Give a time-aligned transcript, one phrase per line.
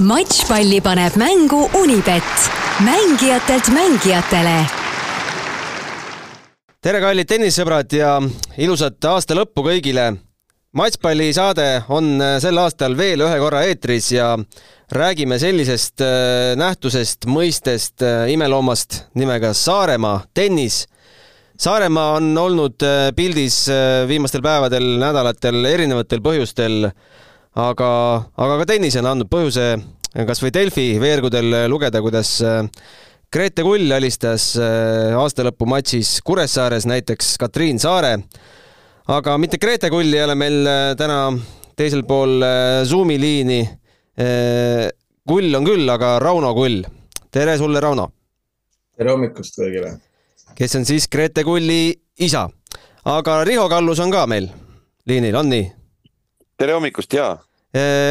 [0.00, 2.24] matšpalli paneb mängu Unibet,
[2.84, 4.56] mängijatelt mängijatele.
[6.80, 8.14] tere, kallid tennissõbrad ja
[8.56, 10.16] ilusat aasta lõppu kõigile.
[10.72, 14.38] matšpallisaade on sel aastal veel ühe korra eetris ja
[14.90, 20.86] räägime sellisest äh, nähtusest, mõistest, äh, imeloomast nimega Saaremaa tennis
[21.60, 23.66] Saaremaa on olnud äh, pildis
[24.08, 26.88] viimastel päevadel, nädalatel erinevatel põhjustel
[27.54, 27.90] aga,
[28.36, 29.72] aga ka tennis on andnud põhjuse
[30.10, 32.64] kas või Delfi veergudel lugeda, kuidas äh,
[33.30, 38.18] Grete Kull alistas äh, aastalõpumatšis Kuressaares näiteks Katriin Saare.
[39.06, 41.30] aga mitte Grete Kull ei ole meil äh, täna
[41.76, 42.42] teisel pool
[42.84, 43.62] Zoomi liini.
[45.24, 46.82] Kull on küll, aga Rauno Kull.
[47.32, 48.10] tere sulle, Rauno!
[48.98, 49.94] tere hommikust kõigile!
[50.58, 52.50] kes on siis Grete Kulli isa.
[53.04, 54.50] aga Riho Kallus on ka meil
[55.08, 55.79] liinil, on nii?
[56.60, 57.30] Tere hommikust ja.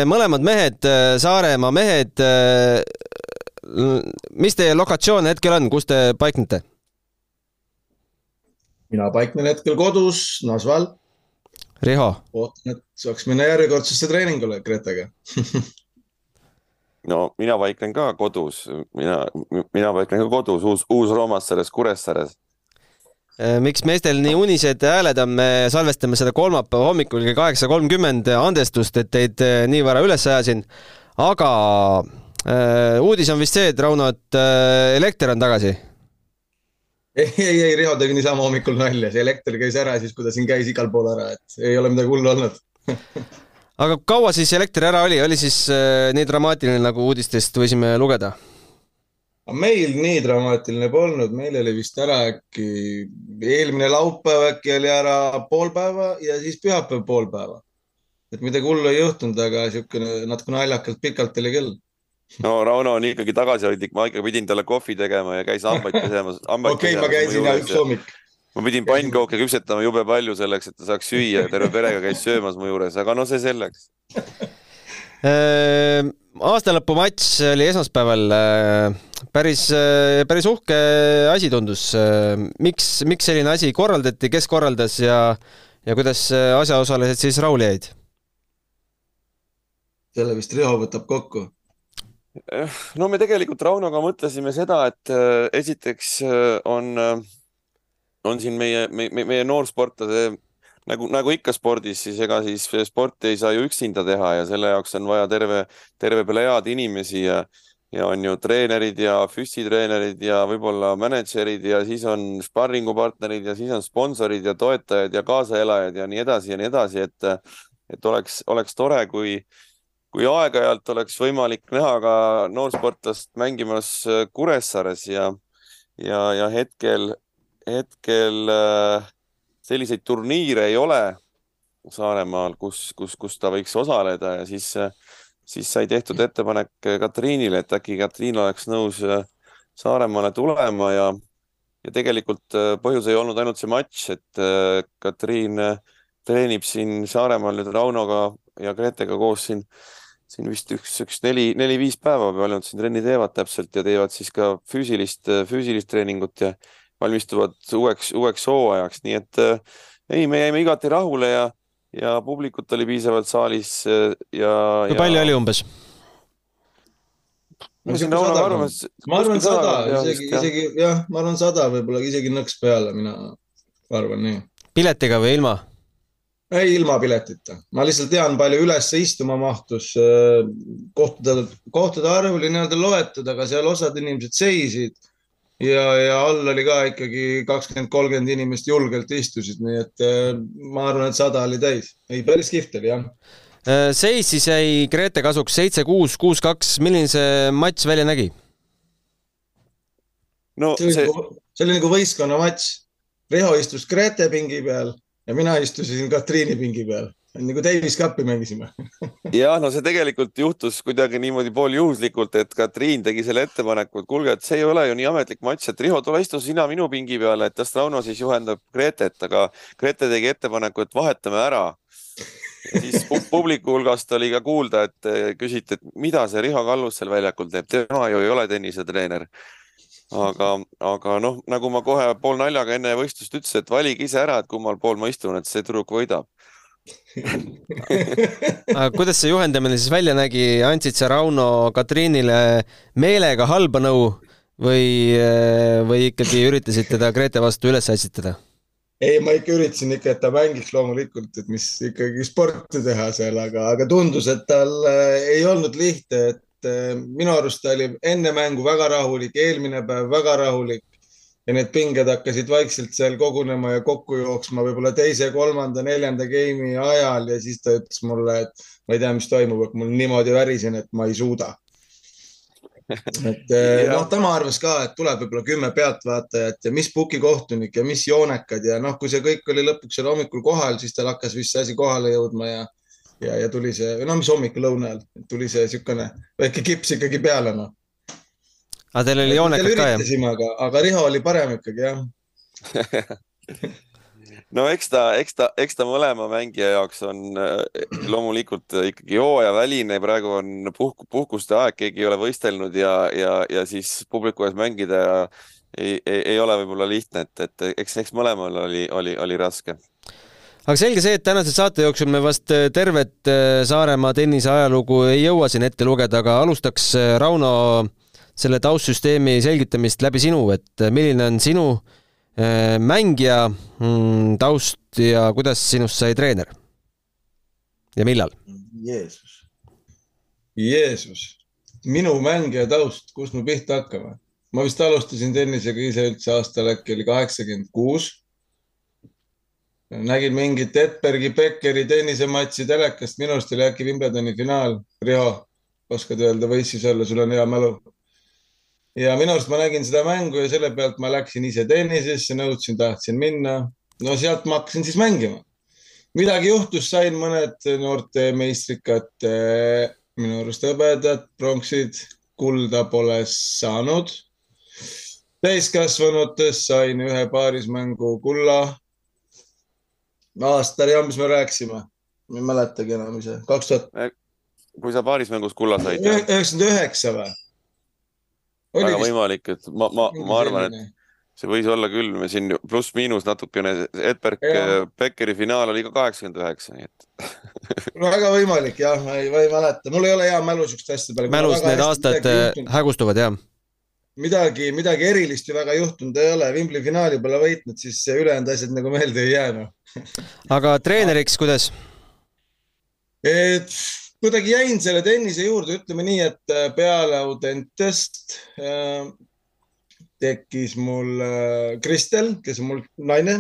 [0.10, 0.86] mõlemad mehed,
[1.22, 2.22] Saaremaa mehed.
[4.34, 6.64] mis teie lokatsioon hetkel on, kus te paiknete?
[8.90, 10.88] mina paiknen hetkel kodus, Nasval.
[11.86, 12.08] Riho?
[12.34, 15.06] ootan, et saaks minna järjekordsesse treeningule Gretega
[17.12, 18.66] no mina paiknen ka kodus,
[18.98, 19.22] mina,
[19.78, 22.34] mina paiknen ka kodus Uus, Uus-Roomas selles Kuressaares
[23.64, 28.98] miks meestel nii unised hääled on, me salvestame seda kolmapäeva hommikul kell kaheksa kolmkümmend, andestust,
[29.00, 30.66] et teid äh, nii vara üles ajasin.
[31.24, 31.52] aga
[32.00, 35.76] äh, uudis on vist see, et Rauno, et äh, elekter on tagasi.
[37.16, 40.36] ei, ei, ei, Riho tegi niisama hommikul nalja, see elekter käis ära siis, kui ta
[40.36, 42.60] siin käis igal pool ära, et ei ole midagi hullu olnud
[43.84, 48.34] aga kaua siis elekter ära oli, oli siis äh, nii dramaatiline, nagu uudistest võisime lugeda?
[49.56, 52.68] Meil nii dramaatiline polnud, meil oli vist ära äkki
[53.42, 55.18] eelmine laupäev äkki oli ära
[55.50, 57.62] pool päeva ja siis pühapäev pool päeva.
[58.32, 61.74] et midagi hullu ei juhtunud, aga niisugune natuke naljakalt pikalt oli küll.
[62.46, 66.42] no Rauno on ikkagi tagasihoidlik, ma ikka pidin talle kohvi tegema ja käis hambaid pesemas.
[66.76, 68.14] okei ma käisin ja üks hommik.
[68.56, 72.24] ma pidin pannkooke küpsetama jube palju selleks, et ta saaks süüa ja terve perega käis
[72.24, 73.90] söömas mu juures, aga no see selleks
[75.24, 76.14] Ehm,
[76.48, 78.26] aastalõpumatš oli esmaspäeval.
[78.34, 78.98] Äh,
[79.36, 80.78] päris, äh, päris uhke
[81.34, 81.90] asi tundus.
[81.98, 85.36] Ehm, miks, miks selline asi korraldati, kes korraldas ja,
[85.86, 87.94] ja kuidas asjaosalised siis rahule jäid?
[90.20, 91.46] selle vist Riho võtab kokku.
[93.00, 96.10] No me tegelikult Raunoga mõtlesime seda, et äh, esiteks
[96.68, 96.90] on,
[98.28, 100.34] on siin meie, meie, meie noorsportlase
[100.90, 104.74] nagu, nagu ikka spordis, siis ega siis sporti ei saa ju üksinda teha ja selle
[104.74, 105.64] jaoks on vaja terve,
[106.02, 107.44] terve plejaad inimesi ja,
[107.94, 113.74] ja on ju treenerid ja füssitreenerid ja võib-olla mänedžerid ja siis on sparringupartnerid ja siis
[113.76, 117.30] on sponsorid ja toetajad ja kaasaelajad ja nii edasi ja nii edasi, et,
[117.94, 119.38] et oleks, oleks tore, kui,
[120.14, 122.16] kui aeg-ajalt oleks võimalik näha ka
[122.54, 123.94] noorsportlast mängimas
[124.34, 125.30] Kuressaares ja,
[126.02, 127.14] ja, ja hetkel,
[127.70, 129.10] hetkel äh,
[129.70, 131.02] selliseid turniire ei ole
[131.90, 134.68] Saaremaal, kus, kus, kus ta võiks osaleda ja siis,
[135.48, 139.00] siis sai tehtud ettepanek Katriinile, et äkki Katriin oleks nõus
[139.80, 141.06] Saaremaale tulema ja,
[141.88, 144.44] ja tegelikult põhjus ei olnud ainult see matš, et
[145.00, 145.64] Katriin
[146.28, 148.26] treenib siin Saaremaal nüüd Raunoga
[148.60, 149.64] ja Gretega koos siin,
[150.30, 154.14] siin vist üks, üks neli, neli-viis päeva, palju nad siin trenni teevad täpselt ja teevad
[154.14, 156.54] siis ka füüsilist, füüsilist treeningut ja
[157.02, 159.60] valmistuvad uueks, uueks hooajaks, nii et äh,
[160.10, 161.46] ei, me jäime igati rahule ja,
[162.02, 164.56] ja publikut oli piisavalt saalis äh, ja.
[164.88, 165.04] kui ja...
[165.04, 165.64] palju oli umbes?
[167.90, 173.16] ma arvan sada, isegi, isegi jah, ma arvan sada, võib-olla isegi nõks peale, mina
[173.90, 174.40] arvan nii.
[174.78, 175.56] piletiga või ilma?
[176.52, 177.58] ei, ilma piletita.
[177.74, 179.92] ma lihtsalt tean, palju üles istuma mahtus.
[179.98, 180.44] Äh,
[180.98, 185.09] kohtade, kohtade arv oli nii-öelda loetud, aga seal osad inimesed seisid
[185.64, 190.34] ja, ja all oli ka ikkagi kakskümmend, kolmkümmend inimest julgelt istusid, nii et äh,
[190.74, 191.94] ma arvan, et sada oli täis.
[192.10, 193.06] ei, päris kihvt oli jah.
[193.68, 196.78] Äh, seis siis jäi Grete kasuks seitse, kuus, kuus, kaks.
[196.84, 198.30] milline see matš välja nägi?
[200.60, 201.08] no see, see...
[201.08, 202.70] Nagu, see oli nagu võistkonnamatš.
[203.30, 204.96] Riho istus Grete pingi peal
[205.30, 208.70] ja mina istusin Katriini pingi peal nagu Davis Cupi mängisime.
[209.34, 214.34] Jah, no see tegelikult juhtus kuidagi niimoodi pooljuhuslikult, et Katriin tegi selle ettepaneku, et kuulge,
[214.34, 217.20] et see ei ole ju nii ametlik matš, et Riho, tule istu sina minu pingi
[217.22, 219.48] peale, et las Rauno siis juhendab Gretet, aga
[219.80, 221.64] Grete tegi ettepaneku, et vahetame ära.
[222.60, 227.14] siis publiku hulgast oli ka kuulda, et eh, küsiti, et mida see Riho Kallus seal
[227.14, 229.30] väljakul teeb, tema ju ei ole tennisetreener
[230.12, 230.50] aga,
[230.82, 234.50] aga noh, nagu ma kohe pool naljaga enne võistlust ütlesin, et valige ise ära, et
[234.50, 236.26] kummal pool ma istun, et see tüdruk võidab
[238.76, 242.64] aga kuidas see juhendamine siis välja nägi, andsid sa Rauno Katriinile
[243.00, 244.04] meelega halba nõu
[244.60, 245.16] või,
[245.90, 248.36] või ikkagi üritasid teda Grete vastu üles ässitada?
[249.00, 253.40] ei, ma ikka üritasin ikka, et ta mängiks loomulikult, et mis ikkagi sporti teha seal,
[253.40, 257.94] aga, aga tundus, et tal äh, ei olnud lihtne, et äh, minu arust ta oli
[258.04, 260.84] enne mängu väga rahulik, eelmine päev väga rahulik
[261.48, 266.76] ja need pinged hakkasid vaikselt seal kogunema ja kokku jooksma võib-olla teise, kolmanda, neljanda game'i
[266.78, 270.36] ajal ja siis ta ütles mulle, et ma ei tea, mis toimub, et mul niimoodi
[270.36, 271.56] värisin, et ma ei suuda
[272.90, 277.84] et eh, noh, tema arvas ka, et tuleb võib-olla kümme pealtvaatajat ja mis pukikohtunik ja
[277.86, 281.36] mis joonekad ja noh, kui see kõik oli lõpuks seal hommikul kohal, siis tal hakkas
[281.38, 282.64] vist see asi kohale jõudma ja
[283.22, 286.08] ja, ja tuli see, no mis hommikul lõuna ajal, tuli see niisugune
[286.40, 287.74] väike kips ikkagi peale noh.
[288.94, 290.08] Aga teil oli joonekad ka jah?
[290.32, 292.00] aga, aga Riho oli parem ikkagi jah
[294.56, 297.62] no eks ta, eks ta, eks ta mõlema mängija jaoks on äh,
[298.10, 303.66] loomulikult ikkagi hooajaväline, praegu on puhk, puhkuste aeg, keegi ei ole võistelnud ja, ja, ja
[303.70, 305.04] siis publiku ees mängida
[305.78, 309.78] ei, ei, ei ole võib-olla lihtne, et, et eks, eks mõlemal oli, oli, oli raske
[310.66, 315.06] aga selge see, et tänase saate jooksul me vast äh, tervet äh, Saaremaa tennise ajalugu
[315.14, 316.92] ei jõua siin ette lugeda, aga alustaks
[317.22, 317.54] Rauno
[318.40, 322.00] selle taustsüsteemi selgitamist läbi sinu, et milline on sinu äh,
[322.40, 326.48] Äh, mängija mm, taust ja kuidas sinust sai treener?
[327.98, 328.30] ja millal?
[328.86, 329.34] Jeesus,
[330.56, 331.24] Jeesus,
[331.84, 334.14] minu mängija taust, kust me pihta hakkame?
[334.56, 338.08] ma vist alustasin tennisega ise üldse aastal äkki oli kaheksakümmend kuus.
[339.90, 344.80] nägin mingit Edbergi, Beckeri tennisematši telekast, minu arust oli äkki Wimbledoni finaal.
[345.04, 345.32] Riho,
[345.90, 347.74] oskad öelda, võis siis olla, sul on hea mälu
[348.96, 352.78] ja minu arust ma nägin seda mängu ja selle pealt ma läksin ise tennisesse, nõudsin,
[352.78, 353.72] tahtsin minna.
[354.04, 355.44] no sealt ma hakkasin siis mängima.
[356.18, 359.12] midagi juhtus, sain mõned noorte meistrikad
[360.20, 362.00] minu arust hõbedad, pronksid,
[362.40, 364.12] kulda pole saanud.
[365.44, 368.78] täiskasvanutes sain ühe paarismängu kulla.
[370.42, 371.84] aastal ja mis me rääkisime,
[372.28, 374.16] ma ei mäletagi enam ise, kaks tuhat.
[374.82, 376.04] kui sa paarismängus kulla said?
[376.04, 377.32] üheksakümmend üheksa või?
[378.76, 380.96] Väga võimalik, et ma, ma, ma arvan, et
[381.40, 383.74] see võis olla küll, me siin pluss-miinus natukene,
[384.12, 384.42] Edberg
[385.00, 387.30] Beckeri finaal oli ka kaheksakümmend üheksa, nii et
[388.00, 390.98] no väga võimalik jah, ma ei, ma ei mäleta, mul ei ole hea mälu siukeste
[390.98, 391.32] asjade peale.
[391.38, 393.40] mälus need aastad äh, hägustuvad jah.
[394.20, 398.76] midagi, midagi erilist ju väga juhtunud ei ole, Wimbledoni finaali pole võitnud, siis ülejäänud asjad
[398.76, 399.74] nagu meelde ei jää noh
[400.58, 401.70] aga treeneriks, kuidas?
[403.26, 403.74] et
[404.24, 409.08] kuidagi jäin selle tennise juurde, ütleme nii, et äh, peale Audentest äh,
[410.20, 413.40] tekkis mul äh, Kristel, kes on mul naine,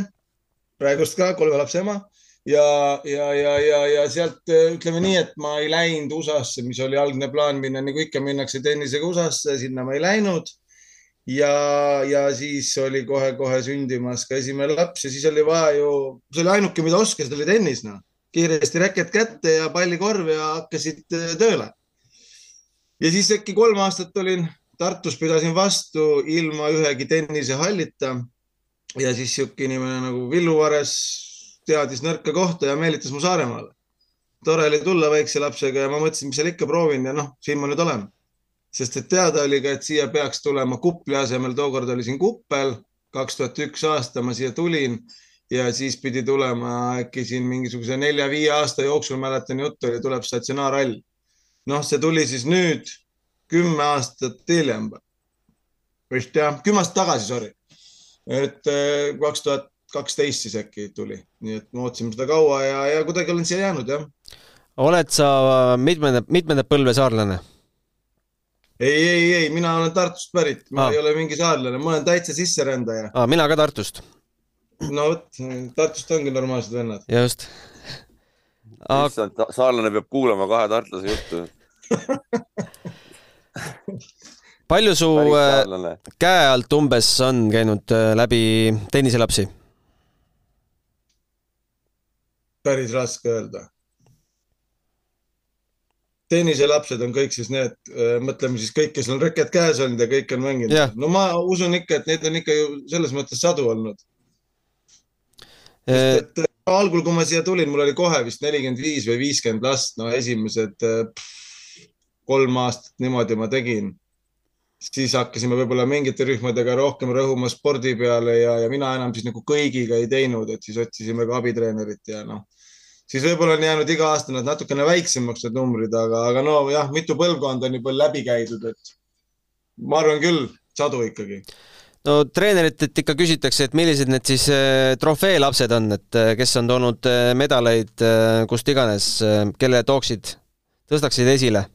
[0.79, 1.99] praegust ka kolme lapse ema
[2.47, 2.63] ja,
[3.03, 6.99] ja, ja, ja, ja sealt äh, ütleme nii, et ma ei läinud USA-sse, mis oli
[6.99, 10.47] algne plaan minna, nagu ikka minnakse tennisega USA-sse, sinna ma ei läinud.
[11.29, 11.51] ja,
[12.09, 15.91] ja siis oli kohe-kohe sündimas ka esimene laps ja siis oli vaja ju,
[16.33, 17.99] see oli ainuke, mida oskas, oli tennis noh
[18.31, 21.05] kiiresti räket kätte ja pallikorvi ja hakkasid
[21.39, 21.71] tööle.
[22.99, 24.47] ja siis äkki kolm aastat olin
[24.79, 28.15] Tartus, pidasin vastu ilma ühegi tennisehallita.
[28.99, 30.93] ja siis sihuke inimene nagu Villu Vares
[31.67, 33.73] teadis nõrka kohta ja meelitas mu Saaremaale.
[34.45, 37.59] tore oli tulla väikse lapsega ja ma mõtlesin, mis seal ikka proovin ja noh, siin
[37.59, 38.07] ma nüüd olen.
[38.71, 42.75] sest et teada oli ka, et siia peaks tulema Kupli asemel, tookord oli siin Kuppel,
[43.11, 44.99] kaks tuhat üks aasta ma siia tulin
[45.51, 50.95] ja siis pidi tulema äkki siin mingisuguse nelja-viie aasta jooksul, mäletan juttu oli, tuleb statsionaarhall.
[51.69, 52.89] noh, see tuli siis nüüd
[53.49, 54.89] kümme aastat hiljem.
[56.13, 57.51] vist jah, kümme aastat tagasi, sorry.
[58.27, 62.81] et eh, kaks tuhat kaksteist siis äkki tuli, nii et me ootasime seda kaua ja,
[62.93, 64.05] ja kuidagi olen siia jäänud jah.
[64.77, 65.29] oled sa
[65.77, 67.39] mitmenda, mitmenda põlve saarlane?
[68.79, 70.93] ei, ei, ei, mina olen Tartust pärit, ma ah.
[70.93, 73.27] ei ole mingi saarlane, ma olen täitsa sisserändaja ah,.
[73.27, 74.03] mina ka Tartust
[74.87, 75.27] no vot,
[75.75, 77.03] Tartust ongi normaalsed vennad.
[77.11, 77.47] just
[78.87, 79.07] Aga....
[79.07, 81.37] issand, saarlane peab kuulama kahe tartlase juttu
[84.71, 88.41] palju su äh, käe alt umbes on käinud äh, läbi
[88.91, 89.47] tenniselapsi?
[92.63, 93.59] päris raske öelda.
[96.29, 100.09] tenniselapsed on kõik siis need, äh, mõtleme siis kõik, kes on reket käes olnud ja
[100.11, 100.95] kõik on mänginud.
[100.95, 103.97] no ma usun ikka, et neid on ikka ju selles mõttes sadu olnud
[105.89, 109.17] sest et äh, algul, kui ma siia tulin, mul oli kohe vist nelikümmend viis või
[109.23, 111.87] viiskümmend last, no esimesed pff,
[112.29, 113.95] kolm aastat niimoodi ma tegin.
[114.79, 119.41] siis hakkasime võib-olla mingite rühmadega rohkem rõhuma spordi peale ja, ja mina enam siis nagu
[119.43, 122.45] kõigiga ei teinud, et siis otsisime ka abitreenerit ja noh,
[123.03, 126.87] siis võib-olla on jäänud iga aasta nad natukene väiksemaks, need numbrid, aga, aga no jah,
[126.95, 128.93] mitu põlvkonda on juba läbi käidud, et
[129.83, 130.47] ma arvan küll,
[130.79, 131.41] sadu ikkagi
[132.07, 136.69] no treeneritelt ikka küsitakse, et millised need siis äh, trofeelapsed on, et äh, kes on
[136.69, 138.05] toonud äh, medaleid
[138.49, 139.11] kust iganes,
[139.59, 140.35] kelle tooksid,
[140.91, 141.67] tõstaksid esile?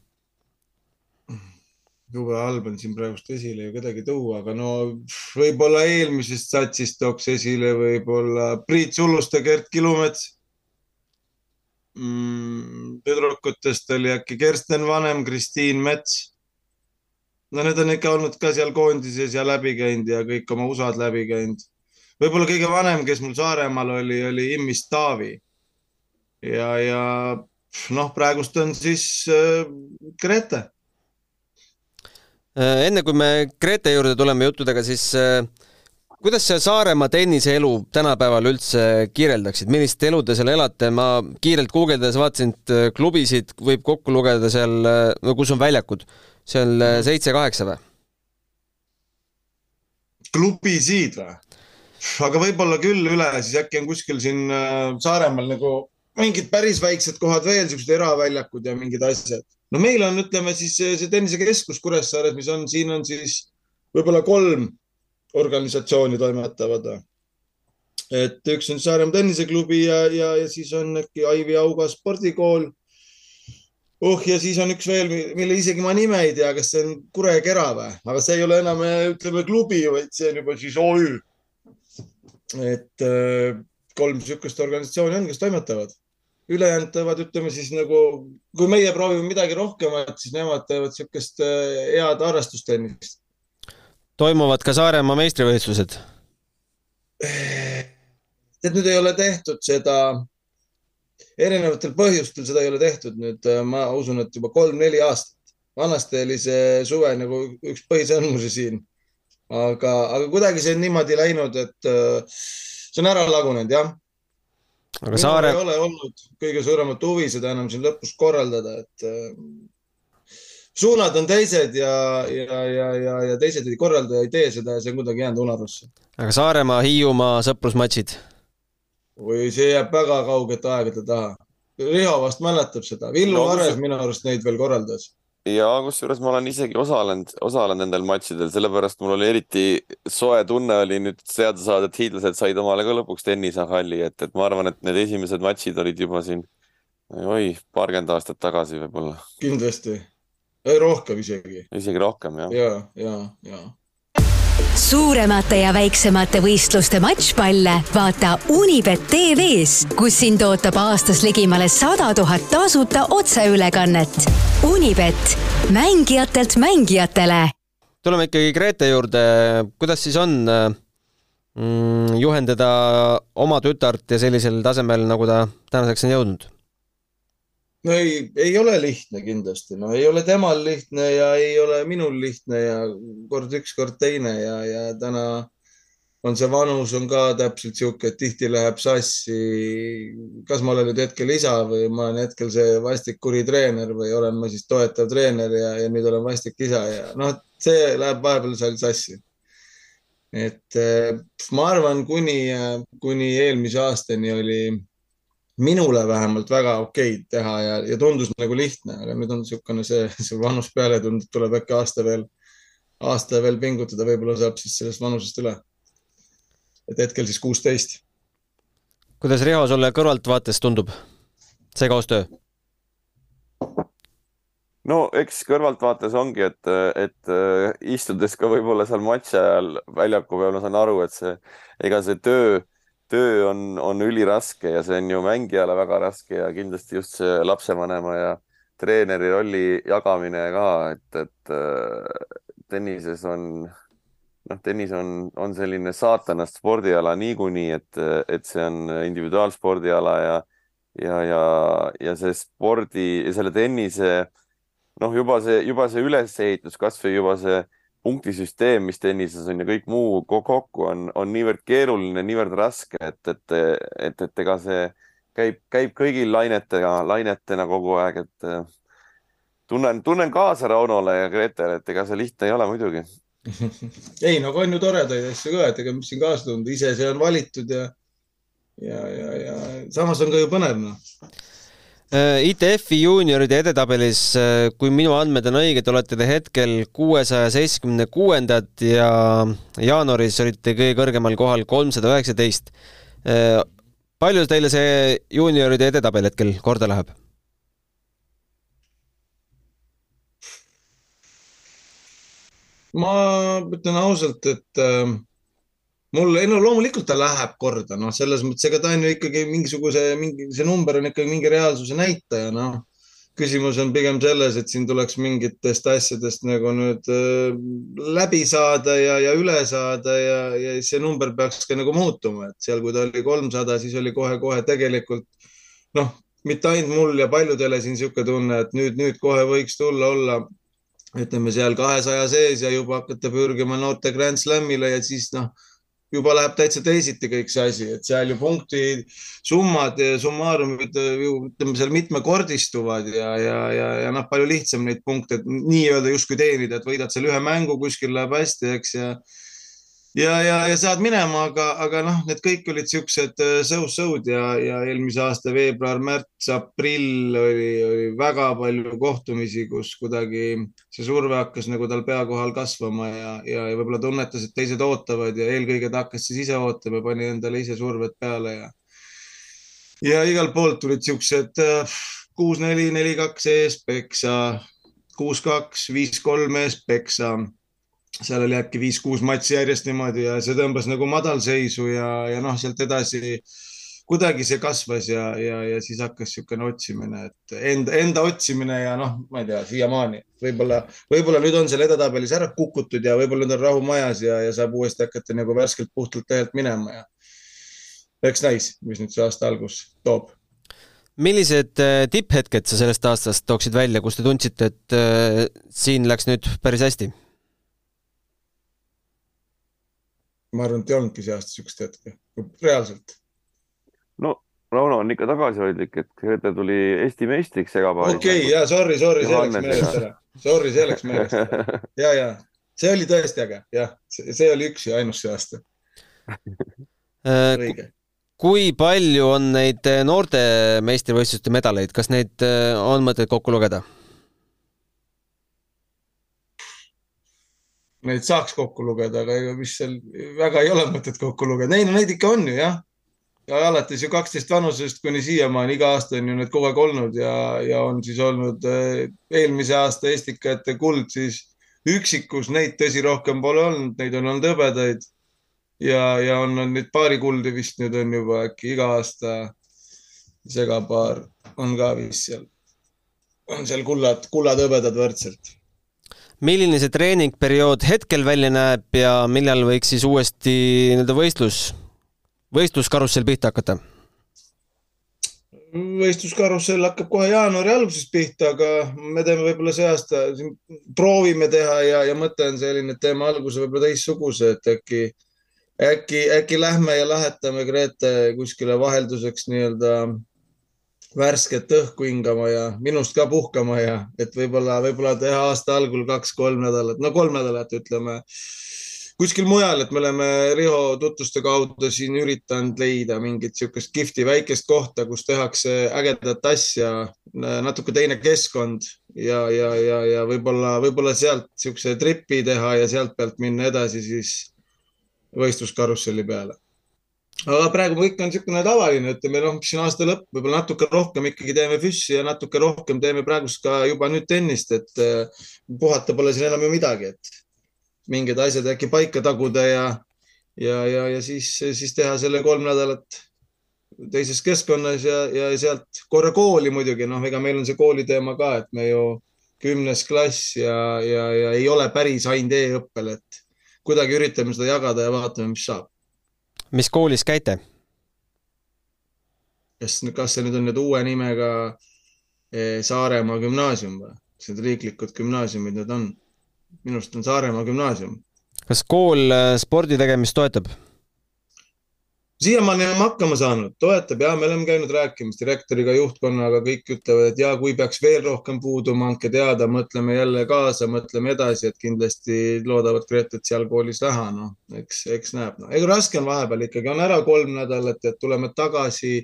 [2.15, 4.69] jube halb on siin praegust esile ju kedagi tuua, aga no
[5.35, 10.29] võib-olla eelmisest satsist tooks esile võib-olla Priit Suluste, Gert Kilumets
[11.99, 13.01] mm,.
[13.03, 16.34] tüdrukutest oli äkki Kersten Vanem, Kristiin Mets
[17.51, 20.99] no need on ikka olnud ka seal koondises ja läbi käinud ja kõik oma USA-d
[21.01, 21.65] läbi käinud.
[22.21, 25.33] võib-olla kõige vanem, kes mul Saaremaal oli, oli Immis Taavi.
[26.41, 27.01] ja, ja
[27.95, 29.67] noh, praegust on siis äh,
[30.21, 30.65] Grete.
[32.55, 35.43] Äh, enne kui me Grete juurde tuleme juttudega, siis äh,
[36.23, 42.17] kuidas sa Saaremaa tenniseelu tänapäeval üldse kirjeldaksid, millist elu te seal elate, ma kiirelt guugeldades
[42.19, 44.79] vaatasin, et äh, klubisid võib kokku lugeda seal,
[45.21, 46.07] no kus on väljakud
[46.45, 47.81] seal äh, seitse-kaheksa või?
[50.35, 51.33] klubisid või?
[52.25, 55.73] aga võib-olla küll üle, siis äkki on kuskil siin äh, Saaremaal nagu
[56.19, 59.43] mingid päris väiksed kohad veel, siuksed eraväljakud ja mingid asjad.
[59.71, 63.41] no meil on, ütleme siis see tennisekeskus Kuressaares, mis on, siin on siis
[63.95, 64.69] võib-olla kolm
[65.35, 66.87] organisatsiooni toimetavad.
[68.13, 72.69] et üks on Saaremaa tenniseklubi ja, ja, ja siis on äkki Aivi Auga spordikool
[74.05, 76.95] uh, ja siis on üks veel, mille isegi ma nime ei tea, kas see on
[77.15, 78.83] Kure-Kera või, aga see ei ole enam,
[79.15, 81.19] ütleme klubi, vaid see on juba siis OÜ.
[82.61, 83.57] et äh,
[83.97, 85.93] kolm niisugust organisatsiooni on, kes toimetavad.
[86.49, 87.99] ülejäänud teevad, ütleme siis nagu,
[88.57, 93.21] kui meie proovime midagi rohkemat, siis nemad teevad niisugust äh, head harrastustennist.
[94.17, 95.97] toimuvad ka Saaremaa meistrivõistlused?
[98.61, 99.95] tead, nüüd ei ole tehtud seda
[101.37, 105.33] erinevatel põhjustel seda ei ole tehtud nüüd, äh, ma usun, et juba kolm-neli aastat.
[105.75, 108.79] vanasti oli see suve nagu üks põhisõnmusi siin.
[109.49, 113.93] aga, aga kuidagi see on niimoodi läinud, et äh, see on ära lagunenud, jah.
[115.01, 115.51] aga Saare.
[115.51, 119.33] ei ole olnud kõige suuremat huvi seda enam siin lõpus korraldada, et äh,
[120.75, 121.95] suunad on teised ja,
[122.31, 125.23] ja, ja, ja, ja teised ei korralda ja ei tee seda ja see on kuidagi
[125.23, 125.91] jäänud unarusse.
[126.17, 128.15] aga Saaremaa, Hiiumaa sõprusmatšid
[129.19, 131.35] või see jääb väga kaugete aegade taha.
[131.79, 135.11] Riho vast mäletab seda, Villu no, Ares minu arust neid veel korraldas.
[135.45, 139.65] ja kusjuures ma olen isegi osalenud, osalenud nendel matšidel, sellepärast mul oli eriti
[140.09, 144.33] soe tunne oli nüüd teada saada, et hiidlased said omale ka lõpuks tennisehalli, et, et
[144.33, 146.41] ma arvan, et need esimesed matšid olid juba siin,
[147.11, 149.19] oi, paarkümmend aastat tagasi võib-olla.
[149.43, 149.99] kindlasti,
[150.81, 151.67] rohkem isegi.
[151.75, 152.55] isegi rohkem, jah.
[152.55, 152.71] ja,
[153.03, 153.17] ja,
[153.51, 153.61] ja
[154.75, 162.43] suuremate ja väiksemate võistluste matšpalle vaata Unibet tv-s, kus sind ootab aastas ligimale sada tuhat
[162.51, 164.27] tasuta otseülekannet.
[164.67, 165.37] Unibet,
[165.71, 167.49] mängijatelt mängijatele.
[168.03, 169.19] tuleme ikkagi Grete juurde,
[169.79, 172.69] kuidas siis on mm, juhendada
[173.35, 176.54] oma tütart ja sellisel tasemel, nagu ta tänaseks on jõudnud?
[177.85, 182.15] No ei, ei ole lihtne kindlasti, no ei ole temal lihtne ja ei ole minul
[182.21, 182.79] lihtne ja
[183.29, 185.25] kord üks, kord teine ja, ja täna
[186.25, 189.35] on see vanus on ka täpselt sihuke, et tihti läheb sassi.
[190.47, 194.09] kas ma olen nüüd hetkel isa või ma olen hetkel see vastik kuri treener või
[194.17, 198.25] olen ma siis toetav treener ja, ja nüüd olen vastik isa ja noh, see läheb
[198.25, 199.19] vahepeal seal sassi.
[200.33, 201.13] et eh,
[201.55, 202.39] ma arvan, kuni,
[203.01, 204.59] kuni eelmise aastani oli
[205.57, 210.07] minule vähemalt väga okeid teha ja, ja tundus nagu lihtne, aga nüüd on niisugune see,
[210.19, 212.25] see vanus peale tulnud, tuleb äkki aasta veel,
[212.99, 215.55] aasta veel pingutada, võib-olla saab siis sellest vanusest üle.
[216.91, 218.01] et hetkel siis kuusteist.
[219.19, 220.91] kuidas Riho sulle kõrvaltvaates tundub
[221.75, 222.27] see koostöö?
[224.85, 227.35] no eks kõrvaltvaates ongi, et, et
[227.95, 231.35] istudes ka võib-olla seal matši ajal väljaku peal, ma saan aru, et see,
[231.83, 232.59] ega see töö
[233.11, 237.37] töö on, on üliraske ja see on ju mängijale väga raske ja kindlasti just see
[237.45, 238.33] lapsevanema ja
[238.79, 242.25] treeneri rolli jagamine ka, et, et äh,
[242.71, 243.45] tennises on,
[244.49, 250.35] noh, tennis on, on selline saatanast spordiala niikuinii, et, et see on individuaalspordiala ja,
[251.01, 251.43] ja, ja,
[252.09, 254.11] ja see spordi, selle tennise,
[255.01, 257.63] noh, juba see, juba see ülesehitus, kasvõi juba see
[258.05, 263.19] punktisüsteem, mis tennises on ja kõik muu kokku on, on niivõrd keeruline, niivõrd raske, et,
[263.31, 263.55] et,
[264.09, 264.85] et, et ega see
[265.35, 268.63] käib, käib kõigil lainetega, lainetena kogu aeg, et äh,
[269.67, 273.03] tunnen, tunnen kaasa Raunole ja Gretele, et ega see lihtne ei ole muidugi
[274.27, 277.09] ei, no on ju toredaid asju ka, et ega mis siin kaasa tunda, ise see
[277.09, 277.89] on valitud ja
[278.81, 279.57] ja, ja, ja
[279.93, 280.95] samas on ka ju põnev noh.
[282.15, 288.05] Äh, ITF-i juunioride edetabelis, äh, kui minu andmed on õiged, olete te hetkel kuuesaja seitsmekümne
[288.13, 289.09] kuuendad ja
[289.81, 292.71] jaanuaris olite kõige kõrgemal kohal kolmsada üheksateist.
[293.27, 293.59] Äh,
[294.21, 297.11] palju teile see juunioride edetabel hetkel korda läheb?
[302.95, 303.11] ma
[303.59, 305.17] ütlen ausalt, et äh,
[306.15, 309.45] mul, ei no loomulikult ta läheb korda, noh, selles mõttes, ega ta on ju ikkagi
[309.51, 312.83] mingisuguse, mingi, see number on ikkagi mingi reaalsuse näitaja, noh.
[313.35, 317.57] küsimus on pigem selles, et siin tuleks mingitest asjadest nagu nüüd äh,
[318.15, 322.55] läbi saada ja, ja üle saada ja, ja see number peaks ka nagu muutuma, et
[322.63, 325.27] seal, kui ta oli kolmsada, siis oli kohe-kohe tegelikult
[325.99, 326.13] noh,
[326.47, 330.39] mitte ainult mul ja paljudele siin niisugune tunne, et nüüd, nüüd kohe võiks tulla olla
[331.15, 335.49] ütleme seal kahesaja sees ja juba hakata pürgima noorte Grand Slamile ja siis noh,
[336.13, 339.05] juba läheb täitsa teisiti kõik see asi, et seal ju punktid,
[339.45, 345.41] summad summaarumid ju ütleme seal mitmekordistuvad ja, ja, ja, ja noh, palju lihtsam neid punkte
[345.45, 349.09] nii-öelda justkui teenida, et võidad seal ühe mängu, kuskil läheb hästi, eks ja
[350.15, 354.43] ja, ja, ja saad minema, aga, aga noh, need kõik olid siuksed äh, so-so'd ja,
[354.61, 360.45] ja eelmise aasta veebruar, märts, aprill oli, oli väga palju kohtumisi, kus kuidagi
[360.93, 364.81] see surve hakkas nagu tal pea kohal kasvama ja, ja, ja võib-olla tunnetas, et teised
[364.85, 368.71] ootavad ja eelkõige ta hakkas siis ise ootama pani endale ise survet peale ja
[370.05, 371.99] ja igalt poolt tulid siuksed äh,
[372.35, 374.33] kuus, neli, neli, kaks ees peksa,
[375.15, 377.35] kuus, kaks, viis, kolm ees peksa
[378.23, 382.55] seal oli äkki viis-kuus matši järjest niimoodi ja see tõmbas nagu madalseisu ja, ja noh,
[382.59, 383.39] sealt edasi
[384.05, 388.93] kuidagi see kasvas ja, ja, ja siis hakkas niisugune otsimine, et enda, enda otsimine ja
[388.99, 393.47] noh, ma ei tea, siiamaani võib-olla, võib-olla nüüd on seal edetabelis ära kukutud ja võib-olla
[393.47, 397.03] nüüd on rahu majas ja, ja saab uuesti hakata nagu värskelt puhtalt lehelt minema ja
[398.29, 400.31] eks näis, mis nüüd see aasta algus toob
[401.25, 406.29] millised äh, tipphetked sa sellest aastast tooksid välja, kus te tundsite, et äh, siin läks
[406.29, 407.09] nüüd päris hästi?
[410.55, 412.15] Ma arvan, et ei olnudki see aasta niisugust hetke,
[412.63, 413.17] reaalselt.
[414.23, 414.39] no
[414.75, 418.17] Rauno on ikka tagasihoidlik, et Grete tuli Eesti meistriks segapaaris.
[418.19, 420.11] okei okay,, ja sorry, sorry, see läks meelest ära.
[420.41, 421.79] Sorry, see läks meelest ära.
[422.03, 422.29] ja, ja
[422.75, 425.63] see oli tõesti äge, jah, see oli üks ja ainus see aasta.
[427.25, 427.87] Äh, õige
[428.37, 430.39] kui palju on neid noorte
[430.85, 433.81] meistrivõistluste medaleid, kas neid äh, on mõtet kokku lugeda?
[438.09, 439.95] Neid saaks kokku lugeda, aga ega mis seal
[440.39, 441.77] väga ei ole mõtet kokku lugeda.
[441.77, 442.77] ei no neid ikka on ju jah.
[443.49, 447.17] ja alates ju kaksteist vanusest kuni siiamaani, iga aasta on ju need kogu aeg olnud
[447.17, 451.43] ja, ja on siis olnud eh, eelmise aasta Estikate kuld siis
[451.85, 455.05] üksikus, neid tõsi rohkem pole olnud, neid on olnud hõbedaid.
[455.79, 459.35] ja, ja on, on neid paari kuldi vist nüüd on juba äkki iga aasta
[460.45, 461.25] segapaar
[461.57, 462.47] on ka vist seal,
[463.53, 465.55] on seal kullad, kullad hõbedad võrdselt
[466.43, 470.55] milline see treeningperiood hetkel välja näeb ja millal võiks siis uuesti
[470.93, 471.59] nii-öelda võistlus,
[472.55, 473.77] võistluskarussell pihta hakata?
[475.75, 480.21] võistluskarussell hakkab kohe jaanuari alguses pihta, aga me teeme võib-olla see aasta,
[480.95, 485.01] proovime teha ja, ja mõte on selline, et teeme alguse võib-olla teistsuguse, et äkki,
[485.83, 489.91] äkki, äkki lähme ja lähetame Grete kuskile vahelduseks nii-öelda
[491.17, 496.63] värsket õhku hingama ja minust ka puhkama ja et võib-olla, võib-olla teha aasta algul kaks-kolm
[496.65, 498.19] nädalat, no kolm nädalat ütleme
[499.19, 500.27] kuskil mujal, et me oleme
[500.59, 506.91] Riho tutvuste kaudu siin üritanud leida mingit niisugust kihvti väikest kohta, kus tehakse ägedat asja,
[507.33, 508.83] natuke teine keskkond
[509.15, 514.03] ja, ja, ja, ja võib-olla, võib-olla sealt niisuguse tripi teha ja sealt pealt minna edasi
[514.03, 514.35] siis
[515.35, 516.59] võistluskarusselli peale
[517.43, 521.55] aga praegu kõik on niisugune tavaline, ütleme noh, siin aasta lõpp, võib-olla natuke rohkem ikkagi
[521.57, 526.33] teeme füssi ja natuke rohkem teeme praegust ka juba nüüd tennist, et eh, puhata pole
[526.33, 527.39] siin enam ju midagi, et
[528.11, 529.85] mingid asjad äkki paika taguda ja,
[530.55, 533.19] ja, ja, ja siis, siis teha selle kolm nädalat
[534.11, 538.35] teises keskkonnas ja, ja sealt korra kooli muidugi, noh, ega meil on see kooli teema
[538.39, 539.01] ka, et me ju
[539.61, 543.43] kümnes klass ja, ja, ja ei ole päris ainult e-õppel, et
[543.85, 545.91] kuidagi üritame seda jagada ja vaatame, mis saab
[546.71, 547.57] mis koolis käite?
[549.81, 551.49] kas, kas see nüüd on nüüd uue nimega
[552.51, 554.13] eh, Saaremaa gümnaasium või?
[554.35, 556.07] mis need riiklikud gümnaasiumid need on?
[556.83, 558.17] minu arust on Saaremaa gümnaasium.
[558.67, 560.71] kas kool eh, spordi tegemist toetab?
[562.43, 567.39] Siiamaani oleme hakkama saanud, toetab ja me oleme käinud rääkimas direktoriga, juhtkonnaga, kõik ütlevad, et
[567.39, 572.39] ja kui peaks veel rohkem puuduma, andke teada, mõtleme jälle kaasa, mõtleme edasi, et kindlasti
[572.67, 575.71] loodavad Gretet seal koolis näha, noh, eks, eks näeb no..
[575.71, 579.21] ega raske on vahepeal ikkagi, on ära kolm nädalat, et tuleme tagasi.